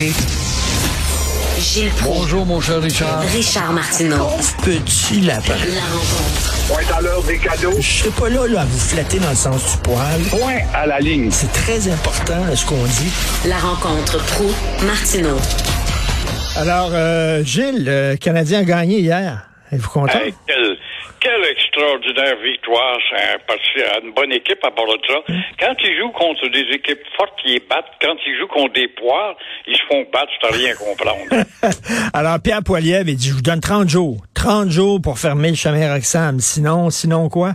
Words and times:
Gilles 0.00 1.90
Proulx. 1.90 2.20
Bonjour, 2.20 2.46
mon 2.46 2.60
cher 2.60 2.80
Richard. 2.80 3.20
Richard 3.22 3.72
Martineau. 3.72 4.28
Petit 4.64 5.22
lapin. 5.22 5.56
La 5.74 5.80
rencontre. 5.86 6.68
Point 6.68 6.96
à 6.96 7.00
l'heure 7.00 7.22
des 7.24 7.38
cadeaux. 7.38 7.74
Je 7.80 7.82
serai 7.82 8.10
pas 8.10 8.28
là, 8.28 8.46
là 8.46 8.60
à 8.60 8.64
vous 8.64 8.78
flatter 8.78 9.18
dans 9.18 9.30
le 9.30 9.34
sens 9.34 9.72
du 9.72 9.78
poil. 9.78 10.20
Point 10.30 10.60
à 10.72 10.86
la 10.86 11.00
ligne. 11.00 11.32
C'est 11.32 11.52
très 11.52 11.88
important 11.88 12.44
ce 12.54 12.64
qu'on 12.64 12.84
dit. 12.84 13.12
La 13.48 13.58
rencontre 13.58 14.24
pro 14.24 14.44
martineau 14.86 15.36
Alors, 16.54 16.90
euh, 16.92 17.42
Gilles, 17.42 17.84
le 17.84 18.14
Canadien 18.14 18.60
a 18.60 18.64
gagné 18.64 19.00
hier. 19.00 19.48
Êtes-vous 19.72 19.90
content? 19.90 20.16
Hey, 20.16 20.32
quelle, 20.46 20.76
quelle 21.18 21.44
extraordinaire 21.78 22.36
victoire. 22.42 22.98
C'est 23.10 23.80
y 23.80 23.82
a 23.82 24.00
une 24.02 24.12
bonne 24.12 24.32
équipe 24.32 24.58
à 24.64 24.70
part 24.70 24.86
de 24.86 24.98
ça. 25.06 25.20
Quand 25.60 25.74
ils 25.84 25.98
jouent 25.98 26.12
contre 26.12 26.48
des 26.48 26.66
équipes 26.74 27.02
fortes 27.16 27.34
qui 27.42 27.54
les 27.54 27.60
battent, 27.60 27.92
quand 28.00 28.16
ils 28.26 28.38
jouent 28.38 28.48
contre 28.48 28.72
des 28.74 28.88
poires, 28.88 29.36
ils 29.66 29.76
se 29.76 29.82
font 29.90 30.04
battre, 30.12 30.32
à 30.42 30.52
rien 30.52 30.74
comprendre. 30.74 31.44
Alors, 32.14 32.38
Pierre 32.42 32.62
Poilievre, 32.64 33.08
il 33.08 33.16
dit, 33.16 33.28
je 33.28 33.34
vous 33.34 33.42
donne 33.42 33.60
30 33.60 33.88
jours. 33.88 34.18
30 34.34 34.70
jours 34.70 35.00
pour 35.02 35.18
fermer 35.18 35.50
le 35.50 35.56
chemin 35.56 35.92
Roxham. 35.92 36.40
Sinon, 36.40 36.90
sinon 36.90 37.28
quoi? 37.28 37.52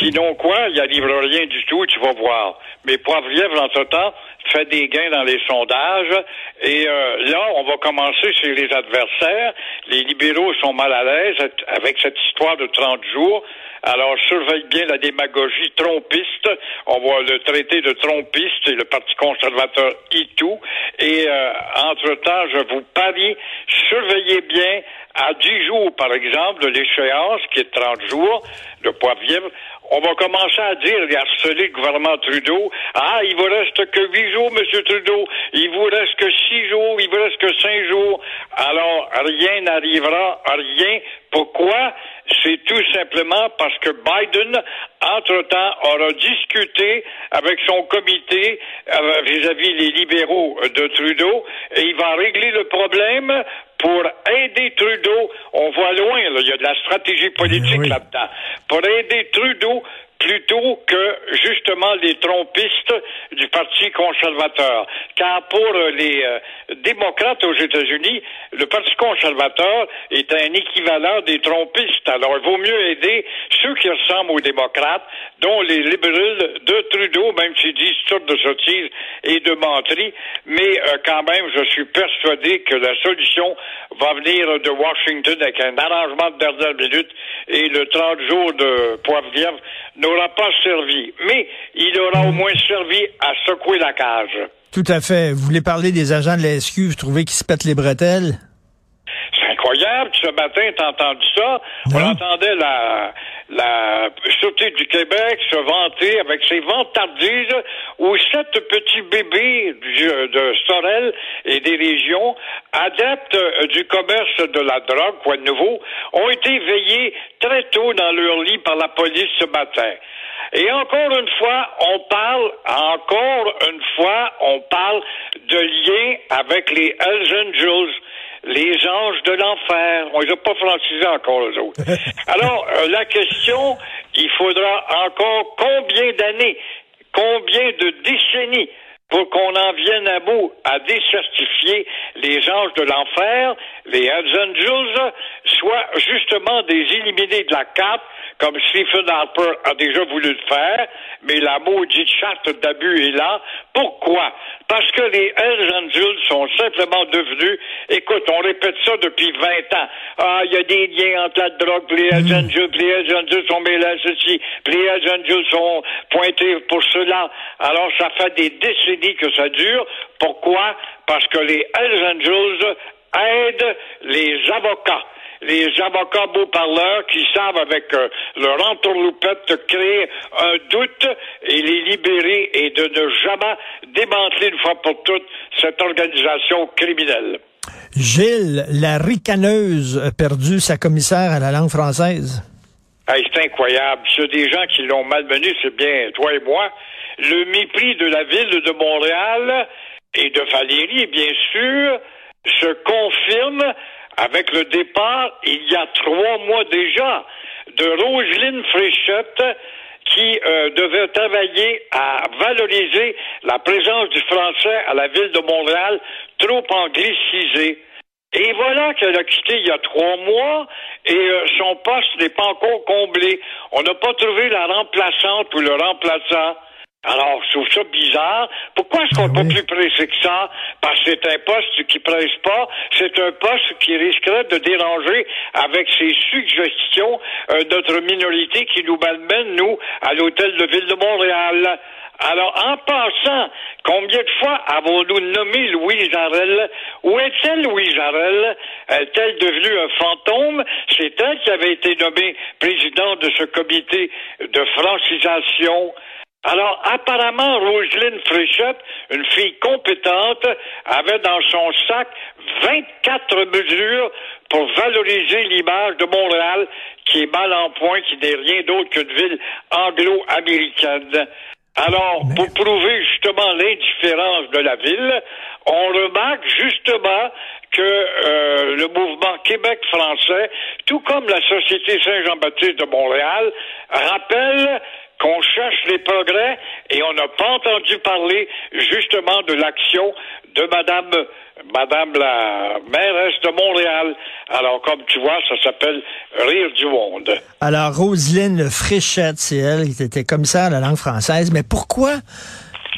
Sinon 0.00 0.34
quoi, 0.34 0.68
il 0.72 0.80
arrivera 0.80 1.20
rien 1.20 1.46
du 1.46 1.64
tout, 1.66 1.86
tu 1.86 2.00
vas 2.00 2.12
voir. 2.12 2.58
Mais 2.84 2.98
Poivrièvre, 2.98 3.62
entre-temps, 3.62 4.12
fait 4.52 4.64
des 4.66 4.88
gains 4.88 5.10
dans 5.10 5.24
les 5.24 5.38
sondages. 5.48 6.24
Et 6.62 6.88
euh, 6.88 7.16
là, 7.26 7.48
on 7.56 7.64
va 7.64 7.76
commencer 7.76 8.32
chez 8.40 8.54
les 8.54 8.72
adversaires. 8.72 9.52
Les 9.88 10.04
libéraux 10.04 10.54
sont 10.54 10.72
mal 10.72 10.92
à 10.92 11.04
l'aise 11.04 11.36
avec 11.68 11.98
cette 12.00 12.16
histoire 12.28 12.56
de 12.56 12.66
30 12.66 13.04
jours. 13.12 13.44
Alors, 13.82 14.16
surveille 14.26 14.64
bien 14.70 14.86
la 14.86 14.98
démagogie 14.98 15.70
trompiste. 15.76 16.50
On 16.86 16.98
va 16.98 17.20
le 17.20 17.38
traiter 17.40 17.82
de 17.82 17.92
trompiste 17.92 18.68
et 18.68 18.72
le 18.72 18.84
Parti 18.84 19.14
conservateur 19.16 19.92
y 20.12 20.26
tout. 20.34 20.58
Et 20.98 21.26
euh, 21.28 21.52
entre-temps, 21.84 22.48
je 22.52 22.74
vous 22.74 22.82
parie, 22.94 23.36
surveillez 23.88 24.40
bien 24.40 24.80
à 25.14 25.34
10 25.34 25.66
jours, 25.66 25.94
par 25.96 26.12
exemple, 26.12 26.62
de 26.62 26.68
l'échéance, 26.68 27.40
qui 27.52 27.60
est 27.60 27.70
30 27.70 28.02
jours, 28.08 28.42
de 28.82 28.90
Poivrièvre, 28.90 29.50
on 29.90 30.00
va 30.00 30.14
commencer 30.14 30.60
à 30.60 30.74
dire, 30.76 30.98
et 31.08 31.16
harceler 31.16 31.68
le 31.68 31.72
gouvernement 31.72 32.18
Trudeau. 32.18 32.70
Ah, 32.94 33.20
il 33.22 33.36
vous 33.36 33.44
reste 33.44 33.90
que 33.90 34.00
huit 34.08 34.32
jours, 34.32 34.50
Monsieur 34.52 34.82
Trudeau. 34.82 35.28
Il 35.52 35.70
vous 35.70 35.84
reste 35.84 36.14
que 36.16 36.30
six 36.48 36.68
jours. 36.68 36.96
Il 37.00 37.08
vous 37.08 37.22
reste 37.22 37.38
que 37.38 37.52
cinq 37.60 37.84
jours. 37.88 38.20
Alors, 38.56 39.10
rien 39.24 39.60
n'arrivera, 39.62 40.42
rien. 40.48 41.00
Pourquoi? 41.30 41.92
C'est 42.42 42.64
tout 42.64 42.82
simplement 42.92 43.50
parce 43.58 43.76
que 43.78 43.90
Biden, 43.90 44.60
entre-temps, 45.00 45.74
aura 45.82 46.10
discuté 46.12 47.04
avec 47.30 47.58
son 47.66 47.82
comité 47.84 48.58
euh, 48.92 49.22
vis-à-vis 49.22 49.74
les 49.74 49.90
libéraux 49.90 50.58
de 50.62 50.86
Trudeau 50.88 51.44
et 51.76 51.82
il 51.82 51.94
va 51.96 52.14
régler 52.14 52.50
le 52.50 52.64
problème 52.64 53.44
pour 53.78 54.02
aider 54.32 54.72
Trudeau. 54.76 55.30
On 55.52 55.70
voit 55.70 55.92
loin, 55.92 56.30
là, 56.30 56.40
il 56.40 56.48
y 56.48 56.52
a 56.52 56.56
de 56.56 56.62
la 56.62 56.74
stratégie 56.76 57.30
politique 57.30 57.80
Oui. 57.80 57.88
là-dedans. 57.88 58.28
Pour 58.68 58.80
aider 58.84 59.28
Trudeau 59.32 59.82
plutôt 60.26 60.80
que 60.86 61.16
justement 61.44 61.94
les 62.02 62.14
trompistes 62.16 62.94
du 63.32 63.46
Parti 63.48 63.90
conservateur. 63.92 64.86
Car 65.14 65.46
pour 65.48 65.74
euh, 65.74 65.90
les 65.92 66.22
euh, 66.24 66.38
démocrates 66.82 67.44
aux 67.44 67.54
États-Unis, 67.54 68.22
le 68.52 68.66
Parti 68.66 68.92
conservateur 68.96 69.86
est 70.10 70.32
un 70.32 70.52
équivalent 70.52 71.20
des 71.22 71.38
trompistes. 71.38 72.08
Alors 72.08 72.38
il 72.38 72.44
vaut 72.44 72.58
mieux 72.58 72.90
aider 72.90 73.24
ceux 73.62 73.74
qui 73.76 73.88
ressemblent 73.88 74.32
aux 74.32 74.40
démocrates, 74.40 75.06
dont 75.40 75.62
les 75.62 75.82
libéraux 75.82 76.16
de 76.16 76.88
Trudeau, 76.90 77.32
même 77.32 77.54
s'ils 77.56 77.74
disent 77.74 78.02
toutes 78.08 78.26
de 78.26 78.36
sottises 78.38 78.90
et 79.22 79.38
de 79.40 79.52
menteries, 79.54 80.12
mais 80.46 80.80
euh, 80.80 80.96
quand 81.04 81.22
même, 81.22 81.46
je 81.54 81.64
suis 81.66 81.84
persuadé 81.84 82.60
que 82.62 82.74
la 82.74 82.94
solution 83.02 83.56
va 84.00 84.14
venir 84.14 84.58
de 84.58 84.70
Washington 84.70 85.36
avec 85.40 85.60
un 85.60 85.76
arrangement 85.78 86.30
de 86.30 86.38
dernière 86.38 86.74
minute 86.74 87.10
et 87.48 87.68
le 87.68 87.86
30 87.86 88.20
jours 88.28 88.52
de 88.54 88.96
Poivrièvre 89.04 89.58
n'aura 90.16 90.28
pas 90.30 90.48
servi. 90.64 91.12
Mais 91.26 91.46
il 91.74 91.98
aura 92.00 92.26
au 92.26 92.32
moins 92.32 92.52
servi 92.66 93.06
à 93.20 93.32
secouer 93.46 93.78
la 93.78 93.92
cage. 93.92 94.38
Tout 94.72 94.84
à 94.88 95.00
fait. 95.00 95.32
Vous 95.32 95.44
voulez 95.46 95.62
parler 95.62 95.92
des 95.92 96.12
agents 96.12 96.36
de 96.36 96.42
la 96.42 96.60
SQ, 96.60 96.80
vous 96.88 96.94
trouvez 96.94 97.24
qu'ils 97.24 97.36
se 97.36 97.44
pètent 97.44 97.64
les 97.64 97.74
bretelles? 97.74 98.38
C'est 99.34 99.52
incroyable. 99.52 100.10
Ce 100.20 100.30
matin, 100.32 100.62
t'as 100.76 100.88
entendu 100.88 101.26
ça? 101.34 101.60
On 101.94 102.02
entendait 102.02 102.54
la, 102.56 103.14
la 103.48 104.10
Sûreté 104.40 104.70
du 104.70 104.86
Québec 104.86 105.38
se 105.50 105.56
vanter 105.56 106.20
avec 106.20 106.44
ses 106.48 106.60
vantardises 106.60 107.62
où 107.98 108.16
sept 108.16 108.50
petits 108.68 109.02
bébés 109.02 109.74
de 109.74 110.54
Sorel 110.66 111.14
et 111.44 111.60
des 111.60 111.76
régions, 111.76 112.36
adeptes 112.72 113.34
euh, 113.34 113.66
du 113.68 113.84
commerce 113.86 114.36
de 114.36 114.60
la 114.60 114.80
drogue, 114.80 115.16
quoi 115.22 115.36
de 115.36 115.42
nouveau, 115.42 115.80
ont 116.12 116.30
été 116.30 116.58
veillés 116.58 117.14
très 117.40 117.62
tôt 117.70 117.92
dans 117.94 118.12
leur 118.12 118.42
lit 118.42 118.58
par 118.58 118.76
la 118.76 118.88
police 118.88 119.30
ce 119.38 119.46
matin. 119.46 119.92
Et 120.52 120.70
encore 120.70 121.18
une 121.18 121.28
fois, 121.38 121.68
on 121.80 121.98
parle, 122.00 122.52
encore 122.66 123.54
une 123.68 123.82
fois, 123.96 124.32
on 124.40 124.60
parle 124.60 125.02
de 125.48 125.58
lien 125.58 126.16
avec 126.30 126.70
les 126.70 126.96
Hells 127.00 127.48
Angels, 127.48 127.94
les 128.46 128.88
anges 128.88 129.22
de 129.24 129.32
l'enfer. 129.32 130.06
On 130.14 130.20
les 130.20 130.32
a 130.32 130.36
pas 130.36 130.54
francisés 130.54 131.06
encore, 131.06 131.42
eux 131.42 131.58
autres. 131.58 131.80
Alors, 132.26 132.66
euh, 132.76 132.88
la 132.88 133.04
question, 133.04 133.76
il 134.14 134.30
faudra 134.30 134.86
encore 135.06 135.56
combien 135.56 136.12
d'années, 136.12 136.56
combien 137.12 137.70
de 137.78 137.90
décennies 138.02 138.70
pour 139.08 139.30
qu'on 139.30 139.54
en 139.54 139.72
vienne 139.72 140.08
à 140.08 140.20
bout 140.20 140.52
à 140.64 140.78
décertifier 140.80 141.86
les 142.16 142.50
anges 142.50 142.74
de 142.74 142.82
l'enfer, 142.82 143.54
les 143.86 144.04
Hells 144.04 144.38
Angels, 144.40 145.12
soit 145.44 145.86
justement 145.96 146.62
des 146.62 146.82
éliminés 146.92 147.44
de 147.44 147.52
la 147.52 147.64
carte, 147.66 148.02
comme 148.38 148.58
Stephen 148.68 149.08
Harper 149.08 149.52
a 149.64 149.74
déjà 149.74 150.04
voulu 150.04 150.30
le 150.30 150.38
faire, 150.48 150.88
mais 151.22 151.38
la 151.40 151.58
maudite 151.60 152.08
charte 152.20 152.50
d'abus 152.60 153.06
est 153.06 153.16
là. 153.16 153.40
Pourquoi? 153.72 154.34
Parce 154.68 154.90
que 154.90 155.02
les 155.02 155.32
Hells 155.36 155.74
Angels 155.74 156.18
sont 156.28 156.48
simplement 156.58 157.04
devenus, 157.04 157.58
écoute, 157.88 158.24
on 158.30 158.40
répète 158.40 158.74
ça 158.84 158.96
depuis 158.96 159.30
20 159.32 159.48
ans. 159.78 159.88
Ah, 160.18 160.42
il 160.44 160.52
y 160.52 160.56
a 160.56 160.62
des 160.64 160.86
liens 160.88 161.26
entre 161.26 161.40
la 161.40 161.50
drogue, 161.50 161.90
les 161.92 162.08
Hells 162.08 162.34
Angels, 162.34 162.70
les 162.74 162.86
Hells 162.86 163.16
Angels 163.16 163.46
sont 163.48 163.60
mêlés 163.60 163.86
à 163.86 163.98
ceci, 164.02 164.40
les 164.66 164.84
Hells 164.84 165.10
Angels 165.20 165.46
sont 165.50 165.82
pointés 166.10 166.56
pour 166.68 166.82
cela. 166.82 167.30
Alors, 167.60 167.88
ça 167.98 168.10
fait 168.18 168.34
des 168.36 168.50
décennies 168.50 168.95
que 169.00 169.32
ça 169.34 169.48
dure. 169.48 169.86
Pourquoi? 170.18 170.76
Parce 171.06 171.26
que 171.28 171.38
les 171.38 171.66
Hells 171.78 172.04
Angels 172.04 172.76
aident 173.14 173.76
les 174.02 174.50
avocats 174.52 175.04
les 175.42 175.68
avocats 175.80 176.26
beaux 176.32 176.46
parleurs 176.46 177.06
qui 177.12 177.24
savent 177.34 177.58
avec 177.58 177.84
euh, 177.92 178.08
leur 178.36 178.70
entourloupette 178.70 179.66
créer 179.68 180.08
un 180.38 180.56
doute 180.70 181.16
et 181.42 181.62
les 181.62 181.82
libérer 181.90 182.50
et 182.54 182.70
de 182.70 182.82
ne 182.84 183.10
jamais 183.22 183.56
démanteler 183.94 184.48
une 184.48 184.58
fois 184.58 184.80
pour 184.82 185.02
toutes 185.04 185.26
cette 185.60 185.80
organisation 185.80 186.68
criminelle. 186.76 187.38
Gilles, 187.96 188.64
la 188.70 188.98
ricaneuse 188.98 189.98
a 189.98 190.12
perdu 190.12 190.60
sa 190.60 190.76
commissaire 190.76 191.32
à 191.32 191.40
la 191.40 191.50
langue 191.50 191.70
française. 191.70 192.42
Hey, 193.08 193.24
c'est 193.32 193.44
incroyable. 193.44 194.02
A 194.18 194.26
des 194.26 194.50
gens 194.50 194.66
qui 194.74 194.82
l'ont 194.82 195.04
malmené, 195.04 195.54
c'est 195.62 195.74
bien 195.76 196.10
toi 196.14 196.34
et 196.34 196.40
moi. 196.40 196.70
Le 197.18 197.44
mépris 197.46 197.96
de 197.96 198.06
la 198.06 198.24
ville 198.24 198.60
de 198.62 198.72
Montréal 198.72 199.68
et 200.14 200.30
de 200.30 200.40
Valérie, 200.52 201.06
bien 201.06 201.32
sûr, 201.52 202.00
se 202.60 202.72
confirme 202.84 203.74
avec 204.16 204.50
le 204.52 204.64
départ, 204.64 205.38
il 205.44 205.70
y 205.70 205.76
a 205.76 205.86
trois 205.94 206.38
mois 206.38 206.64
déjà, 206.64 207.26
de 207.76 208.02
Roselyne 208.02 208.64
Fréchette, 208.64 209.42
qui 210.06 210.40
euh, 210.46 210.70
devait 210.70 211.08
travailler 211.08 211.82
à 211.90 212.22
valoriser 212.38 213.16
la 213.42 213.58
présence 213.58 214.08
du 214.10 214.20
français 214.20 214.84
à 214.86 214.94
la 214.94 215.08
ville 215.08 215.32
de 215.32 215.40
Montréal, 215.40 216.00
trop 216.38 216.62
anglicisée. 216.70 217.82
Et 218.32 218.52
voilà 218.52 218.94
qu'elle 218.94 219.18
a 219.18 219.24
quitté 219.24 219.58
il 219.58 219.66
y 219.66 219.70
a 219.70 219.78
trois 219.78 220.16
mois 220.18 220.66
et 221.06 221.16
euh, 221.16 221.46
son 221.58 221.76
poste 221.76 222.20
n'est 222.20 222.28
pas 222.30 222.44
encore 222.44 222.84
comblé. 222.84 223.40
On 223.72 223.82
n'a 223.82 223.94
pas 223.94 224.14
trouvé 224.14 224.48
la 224.48 224.66
remplaçante 224.66 225.54
ou 225.54 225.60
le 225.60 225.72
remplaçant. 225.72 226.56
Alors, 227.06 227.40
je 227.44 227.52
trouve 227.52 227.68
ça 227.70 227.84
bizarre. 227.84 228.48
Pourquoi 228.74 229.04
est-ce 229.04 229.14
qu'on 229.14 229.28
n'est 229.28 229.38
oui. 229.38 229.48
pas 229.48 229.54
plus 229.54 229.64
pressé 229.64 230.08
que 230.08 230.16
ça? 230.22 230.50
Parce 230.80 230.98
que 231.04 231.10
c'est 231.10 231.26
un 231.34 231.38
poste 231.38 231.86
qui 231.86 232.00
presse 232.00 232.36
pas. 232.42 232.68
C'est 232.90 233.18
un 233.20 233.30
poste 233.30 233.78
qui 233.78 233.96
risquerait 233.96 234.44
de 234.44 234.58
déranger 234.58 235.26
avec 235.54 235.88
ses 235.98 236.12
suggestions 236.30 237.20
euh, 237.52 237.62
notre 237.70 238.00
minorité 238.00 238.66
qui 238.66 238.82
nous 238.82 238.98
malmène, 239.00 239.54
nous, 239.54 239.78
à 240.02 240.14
l'hôtel 240.14 240.56
de 240.56 240.66
ville 240.66 240.86
de 240.86 240.94
Montréal. 240.96 241.78
Alors, 242.18 242.54
en 242.66 242.76
passant, 242.78 243.50
combien 243.84 244.22
de 244.22 244.30
fois 244.40 244.54
avons-nous 244.66 245.20
nommé 245.20 245.68
Louise 245.68 246.10
Arel? 246.14 246.70
Où 247.04 247.20
est-elle, 247.20 247.62
Louise 247.62 247.98
Arel? 247.98 248.56
Est-elle 248.88 249.38
devenue 249.38 249.78
un 249.78 249.88
fantôme? 250.00 250.64
C'est 250.96 251.20
elle 251.20 251.38
qui 251.40 251.50
avait 251.50 251.72
été 251.74 251.94
nommée 251.96 252.34
présidente 252.58 253.20
de 253.20 253.30
ce 253.38 253.44
comité 253.44 254.10
de 254.40 254.64
francisation. 254.76 255.94
Alors, 256.48 256.80
apparemment, 256.84 257.58
Roselyne 257.58 258.20
Fréchette, 258.24 258.78
une 259.10 259.24
fille 259.26 259.58
compétente, 259.58 260.46
avait 260.84 261.18
dans 261.18 261.40
son 261.50 261.72
sac 261.88 262.06
24 262.62 263.44
mesures 263.46 264.12
pour 264.48 264.64
valoriser 264.74 265.42
l'image 265.42 265.96
de 265.96 266.04
Montréal, 266.06 266.68
qui 267.04 267.24
est 267.24 267.32
mal 267.32 267.52
en 267.52 267.70
point, 267.70 268.00
qui 268.02 268.16
n'est 268.18 268.36
rien 268.36 268.62
d'autre 268.62 268.90
qu'une 268.90 269.12
ville 269.12 269.38
anglo-américaine. 269.72 271.26
Alors, 271.74 272.22
pour 272.36 272.54
prouver 272.54 273.04
justement 273.04 273.52
l'indifférence 273.52 274.48
de 274.50 274.58
la 274.60 274.76
ville, 274.76 275.22
on 275.66 275.86
remarque 275.88 276.46
justement 276.46 277.30
que 277.72 277.82
euh, 277.82 278.76
le 278.76 278.86
mouvement 278.86 279.36
Québec 279.42 279.80
français, 279.90 280.48
tout 280.86 281.00
comme 281.00 281.26
la 281.28 281.40
Société 281.42 282.00
Saint-Jean-Baptiste 282.02 282.78
de 282.78 282.86
Montréal, 282.86 283.52
rappelle 283.90 284.80
cherche 285.66 285.90
les 285.90 285.98
progrès 285.98 286.58
et 286.90 287.02
on 287.02 287.12
n'a 287.14 287.28
pas 287.28 287.48
entendu 287.48 287.98
parler 287.98 288.48
justement 288.72 289.42
de 289.48 289.54
l'action 289.54 290.12
de 290.54 290.62
Madame 290.72 291.10
Madame 291.74 292.12
la 292.12 292.78
mairesse 292.86 293.34
de 293.42 293.50
Montréal. 293.50 294.14
Alors, 294.50 294.80
comme 294.82 295.00
tu 295.08 295.18
vois, 295.20 295.38
ça 295.48 295.54
s'appelle 295.64 296.02
Rire 296.38 296.70
du 296.76 296.86
monde. 296.86 297.30
Alors, 297.60 297.96
Roselyne 297.96 298.68
Fréchette, 298.70 299.38
c'est 299.38 299.56
elle 299.56 299.84
qui 299.88 300.02
était 300.02 300.24
commissaire 300.24 300.64
à 300.64 300.70
la 300.70 300.80
langue 300.80 300.96
française. 300.96 301.50
Mais 301.52 301.62
pourquoi, 301.62 302.12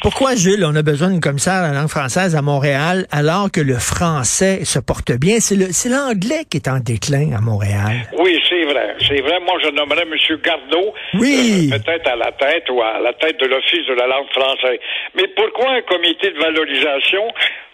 pourquoi, 0.02 0.36
Jules, 0.36 0.64
on 0.64 0.76
a 0.76 0.82
besoin 0.82 1.08
d'une 1.10 1.20
commissaire 1.20 1.54
à 1.54 1.72
la 1.72 1.80
langue 1.80 1.88
française 1.88 2.36
à 2.36 2.42
Montréal 2.42 3.06
alors 3.10 3.50
que 3.50 3.60
le 3.60 3.74
français 3.74 4.64
se 4.64 4.78
porte 4.78 5.12
bien? 5.12 5.38
C'est 5.40 5.88
l'anglais 5.88 6.44
qui 6.48 6.58
est 6.58 6.68
en 6.68 6.78
déclin 6.78 7.32
à 7.36 7.40
Montréal. 7.40 8.08
Oui, 8.18 8.37
vrai. 8.70 8.94
C'est 9.06 9.20
vrai. 9.20 9.40
Moi, 9.40 9.58
je 9.64 9.70
nommerais 9.70 10.02
M. 10.02 10.14
Garneau. 10.42 10.94
Oui. 11.14 11.70
euh, 11.72 11.78
peut-être 11.78 12.08
à 12.08 12.16
la 12.16 12.32
tête 12.32 12.68
ou 12.70 12.80
à 12.82 12.98
la 13.00 13.12
tête 13.14 13.38
de 13.40 13.46
l'Office 13.46 13.86
de 13.86 13.94
la 13.94 14.06
langue 14.06 14.30
française. 14.30 14.78
Mais 15.14 15.26
pourquoi 15.28 15.70
un 15.70 15.82
comité 15.82 16.30
de 16.30 16.38
valorisation? 16.38 17.24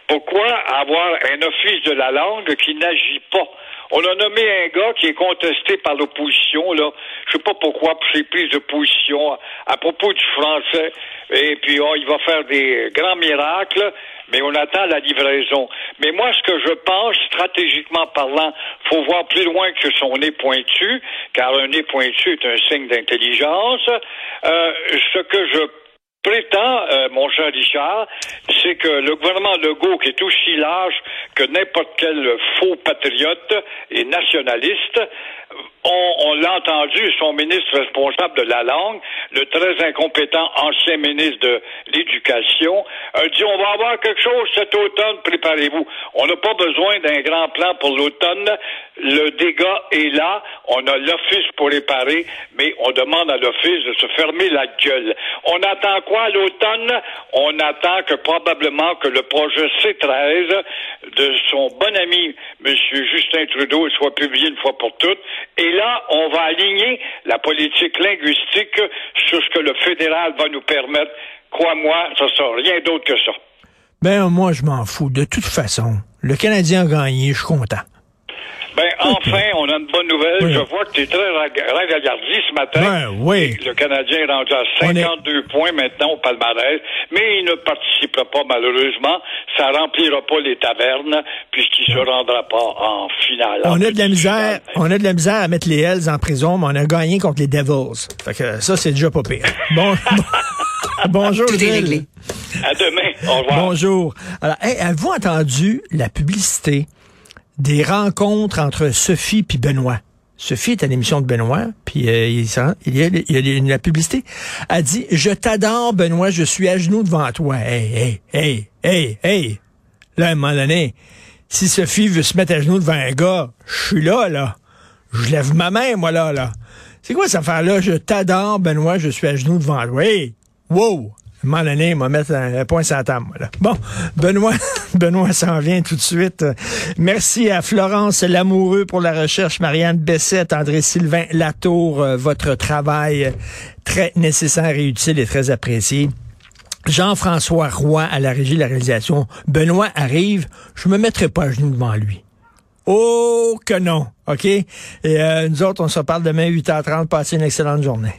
Pourquoi 0.07 0.47
avoir 0.47 1.15
un 1.33 1.41
office 1.47 1.83
de 1.85 1.93
la 1.93 2.11
langue 2.11 2.55
qui 2.57 2.75
n'agit 2.75 3.23
pas? 3.33 3.49
On 3.91 4.01
a 4.01 4.15
nommé 4.17 4.43
un 4.65 4.69
gars 4.69 4.93
qui 4.95 5.07
est 5.07 5.15
contesté 5.15 5.77
par 5.79 5.95
l'opposition, 5.95 6.73
là. 6.73 6.91
Je 7.27 7.33
sais 7.33 7.43
pas 7.43 7.55
pourquoi, 7.55 7.95
pour 7.95 8.07
ses 8.13 8.25
prises 8.25 8.51
de 8.51 8.59
position 8.59 9.33
à, 9.33 9.39
à 9.67 9.77
propos 9.77 10.13
du 10.13 10.25
français. 10.37 10.93
Et 11.31 11.57
puis, 11.57 11.79
oh, 11.81 11.95
il 11.97 12.07
va 12.07 12.19
faire 12.19 12.45
des 12.45 12.91
grands 12.95 13.17
miracles, 13.17 13.93
mais 14.33 14.43
on 14.43 14.55
attend 14.55 14.87
la 14.87 15.01
livraison. 15.01 15.69
Mais 16.01 16.13
moi, 16.13 16.33
ce 16.33 16.43
que 16.43 16.59
je 16.61 16.75
pense, 16.75 17.17
stratégiquement 17.27 18.07
parlant, 18.09 18.53
faut 18.89 19.03
voir 19.05 19.27
plus 19.27 19.45
loin 19.45 19.73
que 19.73 19.93
son 19.95 20.17
nez 20.17 20.33
pointu, 20.33 21.03
car 21.33 21.55
un 21.55 21.69
nez 21.69 21.83
pointu 21.83 22.33
est 22.33 22.47
un 22.47 22.57
signe 22.69 22.89
d'intelligence. 22.89 23.89
Euh, 24.45 24.73
ce 25.13 25.19
que 25.21 25.47
je 25.53 25.69
prétend, 26.25 26.87
euh, 26.91 27.09
mon 27.11 27.29
cher 27.29 27.53
Richard, 27.53 28.09
c'est 28.63 28.77
que 28.77 28.89
le 28.89 29.15
gouvernement 29.15 29.57
Legault, 29.63 29.99
qui 29.99 30.09
est 30.09 30.23
aussi 30.23 30.57
large 30.57 30.95
que 31.35 31.45
n'importe 31.45 31.89
quel 31.97 32.37
faux 32.59 32.77
patriote 32.77 33.65
et 33.91 34.05
nationaliste, 34.05 35.01
on, 35.85 36.15
on 36.27 36.35
l'a 36.35 36.55
entendu, 36.55 37.13
son 37.19 37.35
ministre 37.35 37.79
responsable 37.79 38.37
de 38.39 38.43
la 38.43 38.63
langue, 38.63 39.01
le 39.33 39.45
très 39.47 39.87
incompétent 39.87 40.51
ancien 40.57 40.97
ministre 40.97 41.39
de 41.41 41.63
l'Éducation, 41.93 42.85
a 43.13 43.27
dit 43.29 43.45
on 43.45 43.59
va 43.59 43.69
avoir 43.71 44.01
quelque 44.01 44.23
chose 44.23 44.49
cet 44.55 44.75
automne, 44.75 45.19
préparez-vous. 45.25 45.87
On 46.15 46.27
n'a 46.27 46.37
pas 46.37 46.55
besoin 46.55 46.99
d'un 47.01 47.21
grand 47.21 47.49
plan 47.51 47.75
pour 47.77 47.97
l'automne. 47.97 48.51
Le 48.97 49.31
dégât 49.33 49.83
est 49.93 50.15
là. 50.15 50.43
On 50.69 50.87
a 50.87 50.97
l'office 50.97 51.51
pour 51.57 51.69
réparer, 51.69 52.25
mais 52.59 52.75
on 52.79 52.93
demande 52.93 53.31
à 53.31 53.37
l'office 53.37 53.85
de 53.85 53.95
se 53.95 54.07
fermer 54.17 54.49
la 54.51 54.67
gueule. 54.67 55.15
On 55.47 55.61
attend 55.63 56.01
quoi 56.03 56.31
l'automne? 56.31 57.03
On 57.33 57.59
attend 57.59 58.03
que 58.07 58.15
probablement 58.15 58.95
que 58.97 59.09
le 59.09 59.23
projet 59.23 59.67
C13 59.83 60.63
de 61.17 61.24
son 61.51 61.69
bon 61.79 61.97
ami, 61.97 62.35
M. 62.65 62.75
Justin 63.13 63.47
Trudeau, 63.47 63.89
soit 63.91 64.15
publié 64.15 64.49
une 64.49 64.57
fois 64.57 64.77
pour 64.79 64.97
toutes. 64.99 65.19
Et 65.57 65.71
là, 65.73 66.03
on 66.11 66.29
va 66.31 66.43
aligner 66.43 67.01
la 67.27 67.39
politique 67.39 67.99
linguistique 67.99 68.81
sur 69.29 69.43
ce 69.43 69.49
que 69.51 69.61
le 69.61 69.75
fédéral 69.85 70.35
va 70.39 70.49
nous 70.49 70.63
permettre. 70.63 71.13
Crois-moi, 71.51 72.09
ça 72.19 72.27
sera 72.37 72.57
rien 72.57 72.81
d'autre 72.85 73.05
que 73.05 73.19
ça. 73.25 73.33
Ben, 74.03 74.29
moi, 74.29 74.53
je 74.53 74.63
m'en 74.63 74.85
fous. 74.85 75.09
De 75.11 75.25
toute 75.25 75.45
façon, 75.45 75.95
le 76.21 76.37
Canadien 76.37 76.83
a 76.83 76.87
gagné, 76.87 77.33
je 77.33 77.39
suis 77.39 77.47
content. 77.47 77.83
Ben, 78.77 78.91
enfin, 79.01 79.43
on 79.57 79.69
a 79.69 79.77
une 79.79 79.87
bonne 79.87 80.09
nouvelle. 80.09 80.39
Oui. 80.43 80.53
Je 80.53 80.59
vois 80.59 80.85
que 80.85 80.93
tu 80.93 81.03
es 81.03 81.07
très 81.07 81.19
ragaillardi 81.19 82.35
ce 82.49 82.55
matin. 82.55 82.81
Ben, 82.81 83.09
oui. 83.21 83.57
Le 83.65 83.73
Canadien 83.75 84.19
est 84.19 84.33
rendu 84.33 84.53
à 84.53 84.63
On 84.83 84.91
est- 84.91 85.03
52 85.03 85.45
points 85.45 85.73
maintenant 85.73 86.11
au 86.11 86.17
palmarès, 86.17 86.81
mais 87.13 87.39
il 87.41 87.45
ne 87.45 87.55
participera 87.55 88.25
pas 88.25 88.43
malheureusement. 88.49 89.19
Ça 89.57 89.71
remplira 89.71 90.21
pas 90.27 90.41
les 90.45 90.57
tavernes 90.57 91.23
puisqu'il 91.53 91.93
se 91.93 91.99
rendra 91.99 92.43
pas 92.49 92.57
en 92.59 93.09
finale. 93.27 93.61
On 93.65 93.71
En 93.71 93.81
a 93.81 93.91
de 93.91 93.99
la 93.99 94.09
misère, 94.09 94.33
finale. 94.35 94.61
on 94.77 94.91
a 94.91 94.99
de 94.99 95.05
la 95.05 95.13
misère 95.13 95.35
à 95.43 95.49
mettre 95.49 95.69
les 95.69 95.81
Hells 95.81 96.09
en 96.09 96.19
prison, 96.19 96.59
mais 96.59 96.67
on 96.67 96.75
a 96.75 96.85
gagné 96.87 97.19
contre 97.19 97.41
les 97.41 97.47
Devils. 97.49 98.09
Fait 98.25 98.35
que 98.35 98.61
ça, 98.61 98.77
c'est 98.77 98.91
déjà 98.93 99.11
pas 99.11 99.23
pire. 99.23 99.45
Bon, 99.75 99.95
bonjour, 101.09 101.47
Tout 101.47 101.63
est 101.63 101.71
réglé. 101.73 102.03
À 102.63 102.73
demain. 102.75 103.11
Au 103.29 103.39
revoir. 103.43 103.59
Bonjour. 103.67 104.15
Alors, 104.41 104.57
hey, 104.63 104.77
avez-vous 104.79 105.11
entendu 105.11 105.83
la 105.91 106.09
publicité 106.09 106.87
des 107.59 107.83
rencontres 107.83 108.59
entre 108.59 108.91
Sophie 108.91 109.43
puis 109.43 109.59
Benoît? 109.59 110.01
Sophie 110.37 110.73
est 110.73 110.83
à 110.83 110.87
l'émission 110.87 111.21
de 111.21 111.27
Benoît, 111.27 111.69
puis 111.85 112.09
euh, 112.09 112.29
il, 112.29 112.45
y 112.45 112.59
a, 112.59 112.75
il 112.85 113.49
y 113.49 113.57
a 113.57 113.69
la 113.69 113.79
publicité. 113.79 114.25
Elle 114.69 114.83
dit 114.83 115.07
Je 115.11 115.31
t'adore, 115.31 115.93
Benoît, 115.93 116.31
je 116.31 116.43
suis 116.43 116.69
à 116.69 116.77
genoux 116.77 117.03
devant 117.03 117.31
toi. 117.33 117.57
Hey, 117.57 117.95
hey, 117.95 118.21
hey, 118.33 118.69
hey, 118.83 119.19
hey. 119.23 119.61
Là, 120.17 120.29
à 120.29 120.31
un 120.31 120.35
moment 120.35 120.55
donné, 120.55 120.95
si 121.49 121.69
Sophie 121.69 122.09
veut 122.09 122.23
se 122.23 122.37
mettre 122.37 122.53
à 122.53 122.61
genoux 122.61 122.79
devant 122.79 122.93
un 122.93 123.13
gars, 123.13 123.53
je 123.67 123.87
suis 123.87 124.03
là, 124.03 124.29
là. 124.29 124.57
Je 125.13 125.31
lève 125.31 125.55
ma 125.55 125.71
main, 125.71 125.97
moi, 125.97 126.11
là, 126.11 126.33
là. 126.33 126.53
C'est 127.03 127.15
quoi 127.15 127.27
cette 127.27 127.41
affaire-là? 127.41 127.81
Je 127.81 127.93
t'adore, 127.93 128.59
Benoît, 128.59 128.99
je 128.99 129.09
suis 129.11 129.27
à 129.27 129.37
genoux 129.37 129.59
devant 129.59 129.87
toi. 129.87 130.05
Hey! 130.05 130.35
Wow! 130.71 131.13
Moment 131.45 131.63
il 131.73 132.35
un, 132.35 132.65
point 132.65 132.83
sur 132.83 133.03
table, 133.05 133.27
là. 133.39 133.51
Bon, 133.61 133.77
Benoît, 134.17 134.55
Benoît 134.95 135.33
s'en 135.33 135.59
vient 135.59 135.83
tout 135.83 135.95
de 135.95 136.01
suite. 136.01 136.45
Merci 136.99 137.51
à 137.51 137.63
Florence 137.63 138.23
Lamoureux 138.23 138.87
pour 138.87 139.01
la 139.01 139.13
recherche, 139.21 139.61
Marianne 139.61 139.99
Bessette, 139.99 140.53
André 140.53 140.81
Sylvain 140.81 141.25
Latour, 141.33 142.03
euh, 142.03 142.17
votre 142.17 142.55
travail 142.55 143.33
très 143.85 144.13
nécessaire 144.17 144.77
et 144.77 144.87
utile 144.87 145.19
et 145.19 145.27
très 145.27 145.51
apprécié. 145.51 146.09
Jean-François 146.87 147.69
Roy 147.69 148.03
à 148.03 148.21
la 148.21 148.33
régie 148.33 148.55
de 148.55 148.61
la 148.61 148.67
réalisation. 148.67 149.27
Benoît 149.47 149.89
arrive, 149.95 150.47
je 150.75 150.89
me 150.89 150.99
mettrai 150.99 151.29
pas 151.29 151.45
à 151.45 151.51
genoux 151.51 151.71
devant 151.71 151.95
lui. 151.95 152.25
Oh 152.87 153.59
que 153.65 153.79
non, 153.79 154.09
OK? 154.27 154.45
Et 154.45 154.67
euh, 155.05 155.49
nous 155.49 155.63
autres, 155.63 155.83
on 155.83 155.89
se 155.89 155.99
reparle 155.99 156.23
demain 156.23 156.51
8h30. 156.51 157.07
Passez 157.07 157.37
une 157.37 157.43
excellente 157.43 157.83
journée. 157.83 158.13